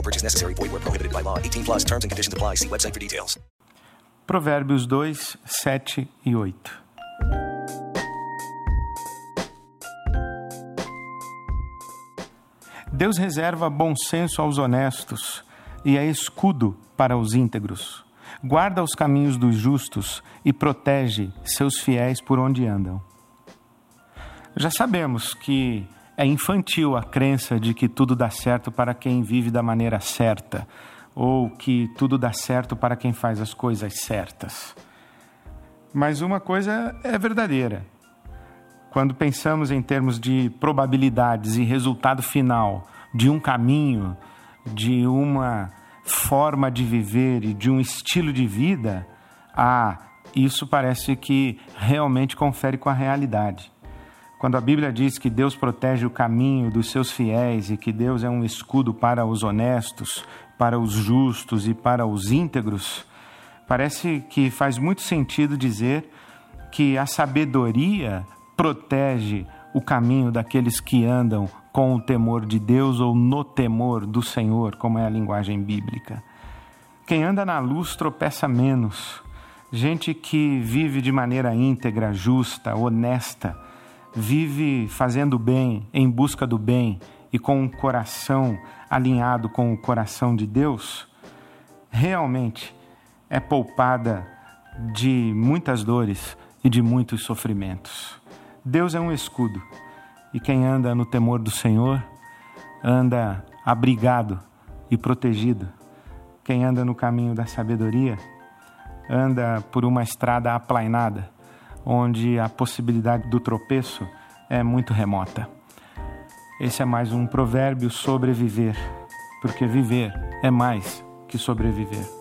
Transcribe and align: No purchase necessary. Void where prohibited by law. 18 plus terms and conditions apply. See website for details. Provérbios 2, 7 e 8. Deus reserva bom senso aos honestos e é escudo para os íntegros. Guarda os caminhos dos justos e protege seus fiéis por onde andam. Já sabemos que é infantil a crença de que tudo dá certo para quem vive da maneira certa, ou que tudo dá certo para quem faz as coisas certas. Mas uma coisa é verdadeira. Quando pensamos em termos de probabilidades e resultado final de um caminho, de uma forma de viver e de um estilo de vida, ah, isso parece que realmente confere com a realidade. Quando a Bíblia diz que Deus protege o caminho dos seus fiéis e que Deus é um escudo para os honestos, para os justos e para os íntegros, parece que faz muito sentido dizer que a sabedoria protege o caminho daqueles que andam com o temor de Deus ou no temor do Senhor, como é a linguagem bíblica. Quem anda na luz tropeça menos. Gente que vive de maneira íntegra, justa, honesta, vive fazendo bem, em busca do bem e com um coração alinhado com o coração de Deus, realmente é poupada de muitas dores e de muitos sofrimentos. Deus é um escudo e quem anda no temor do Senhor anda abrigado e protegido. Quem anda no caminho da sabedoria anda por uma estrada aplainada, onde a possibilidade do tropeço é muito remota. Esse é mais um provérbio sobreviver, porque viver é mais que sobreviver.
No 0.00 0.02
purchase 0.02 0.22
necessary. 0.24 0.54
Void 0.54 0.72
where 0.72 0.80
prohibited 0.80 1.12
by 1.12 1.20
law. 1.20 1.38
18 1.38 1.62
plus 1.62 1.84
terms 1.84 2.04
and 2.04 2.10
conditions 2.10 2.32
apply. 2.32 2.54
See 2.54 2.68
website 2.68 2.94
for 2.94 3.00
details. 3.00 3.38
Provérbios 4.26 4.86
2, 4.86 5.36
7 5.44 6.08
e 6.24 6.34
8. 6.34 6.80
Deus 12.92 13.18
reserva 13.18 13.68
bom 13.68 13.94
senso 13.94 14.40
aos 14.40 14.56
honestos 14.56 15.44
e 15.84 15.98
é 15.98 16.06
escudo 16.06 16.76
para 16.96 17.16
os 17.16 17.34
íntegros. 17.34 18.04
Guarda 18.42 18.82
os 18.82 18.94
caminhos 18.94 19.36
dos 19.36 19.56
justos 19.56 20.22
e 20.44 20.52
protege 20.52 21.30
seus 21.44 21.78
fiéis 21.78 22.22
por 22.22 22.38
onde 22.38 22.66
andam. 22.66 23.02
Já 24.56 24.70
sabemos 24.70 25.34
que 25.34 25.86
é 26.20 26.26
infantil 26.26 26.98
a 26.98 27.02
crença 27.02 27.58
de 27.58 27.72
que 27.72 27.88
tudo 27.88 28.14
dá 28.14 28.28
certo 28.28 28.70
para 28.70 28.92
quem 28.92 29.22
vive 29.22 29.50
da 29.50 29.62
maneira 29.62 30.00
certa, 30.00 30.68
ou 31.14 31.48
que 31.48 31.88
tudo 31.96 32.18
dá 32.18 32.30
certo 32.30 32.76
para 32.76 32.94
quem 32.94 33.10
faz 33.10 33.40
as 33.40 33.54
coisas 33.54 33.94
certas. 34.00 34.76
Mas 35.94 36.20
uma 36.20 36.38
coisa 36.38 36.94
é 37.02 37.16
verdadeira. 37.16 37.86
Quando 38.90 39.14
pensamos 39.14 39.70
em 39.70 39.80
termos 39.80 40.20
de 40.20 40.50
probabilidades 40.60 41.56
e 41.56 41.64
resultado 41.64 42.22
final 42.22 42.86
de 43.14 43.30
um 43.30 43.40
caminho, 43.40 44.14
de 44.66 45.06
uma 45.06 45.70
forma 46.04 46.70
de 46.70 46.84
viver 46.84 47.44
e 47.44 47.54
de 47.54 47.70
um 47.70 47.80
estilo 47.80 48.30
de 48.30 48.46
vida, 48.46 49.06
ah, 49.56 49.96
isso 50.36 50.66
parece 50.66 51.16
que 51.16 51.58
realmente 51.78 52.36
confere 52.36 52.76
com 52.76 52.90
a 52.90 52.94
realidade. 52.94 53.72
Quando 54.40 54.56
a 54.56 54.60
Bíblia 54.62 54.90
diz 54.90 55.18
que 55.18 55.28
Deus 55.28 55.54
protege 55.54 56.06
o 56.06 56.10
caminho 56.10 56.70
dos 56.70 56.90
seus 56.90 57.12
fiéis 57.12 57.70
e 57.70 57.76
que 57.76 57.92
Deus 57.92 58.24
é 58.24 58.30
um 58.30 58.42
escudo 58.42 58.94
para 58.94 59.26
os 59.26 59.42
honestos, 59.42 60.24
para 60.56 60.78
os 60.78 60.92
justos 60.92 61.68
e 61.68 61.74
para 61.74 62.06
os 62.06 62.32
íntegros, 62.32 63.04
parece 63.68 64.24
que 64.30 64.50
faz 64.50 64.78
muito 64.78 65.02
sentido 65.02 65.58
dizer 65.58 66.10
que 66.72 66.96
a 66.96 67.04
sabedoria 67.04 68.24
protege 68.56 69.46
o 69.74 69.80
caminho 69.82 70.32
daqueles 70.32 70.80
que 70.80 71.04
andam 71.04 71.46
com 71.70 71.94
o 71.94 72.00
temor 72.00 72.46
de 72.46 72.58
Deus 72.58 72.98
ou 72.98 73.14
no 73.14 73.44
temor 73.44 74.06
do 74.06 74.22
Senhor, 74.22 74.74
como 74.76 74.98
é 74.98 75.04
a 75.04 75.10
linguagem 75.10 75.62
bíblica. 75.62 76.24
Quem 77.06 77.24
anda 77.24 77.44
na 77.44 77.58
luz 77.58 77.94
tropeça 77.94 78.48
menos. 78.48 79.22
Gente 79.70 80.14
que 80.14 80.60
vive 80.60 81.02
de 81.02 81.12
maneira 81.12 81.54
íntegra, 81.54 82.14
justa, 82.14 82.74
honesta, 82.74 83.68
vive 84.14 84.88
fazendo 84.88 85.38
bem, 85.38 85.86
em 85.92 86.10
busca 86.10 86.46
do 86.46 86.58
bem 86.58 86.98
e 87.32 87.38
com 87.38 87.60
um 87.60 87.68
coração 87.68 88.58
alinhado 88.88 89.48
com 89.48 89.72
o 89.72 89.78
coração 89.78 90.34
de 90.34 90.46
Deus, 90.46 91.08
realmente 91.90 92.74
é 93.28 93.38
poupada 93.38 94.26
de 94.92 95.32
muitas 95.34 95.84
dores 95.84 96.36
e 96.64 96.68
de 96.68 96.82
muitos 96.82 97.24
sofrimentos. 97.24 98.20
Deus 98.64 98.94
é 98.94 99.00
um 99.00 99.12
escudo 99.12 99.62
e 100.34 100.40
quem 100.40 100.66
anda 100.66 100.94
no 100.94 101.06
temor 101.06 101.38
do 101.38 101.50
Senhor 101.50 102.02
anda 102.82 103.44
abrigado 103.64 104.40
e 104.90 104.96
protegido. 104.96 105.68
Quem 106.42 106.64
anda 106.64 106.84
no 106.84 106.94
caminho 106.94 107.34
da 107.34 107.46
sabedoria 107.46 108.18
anda 109.08 109.60
por 109.72 109.84
uma 109.84 110.02
estrada 110.02 110.54
aplainada, 110.54 111.30
onde 111.84 112.38
a 112.38 112.48
possibilidade 112.48 113.28
do 113.28 113.40
tropeço 113.40 114.06
é 114.48 114.62
muito 114.62 114.92
remota. 114.92 115.48
Esse 116.60 116.82
é 116.82 116.84
mais 116.84 117.12
um 117.12 117.26
provérbio 117.26 117.90
sobreviver, 117.90 118.76
porque 119.40 119.66
viver 119.66 120.12
é 120.42 120.50
mais 120.50 121.04
que 121.26 121.38
sobreviver. 121.38 122.19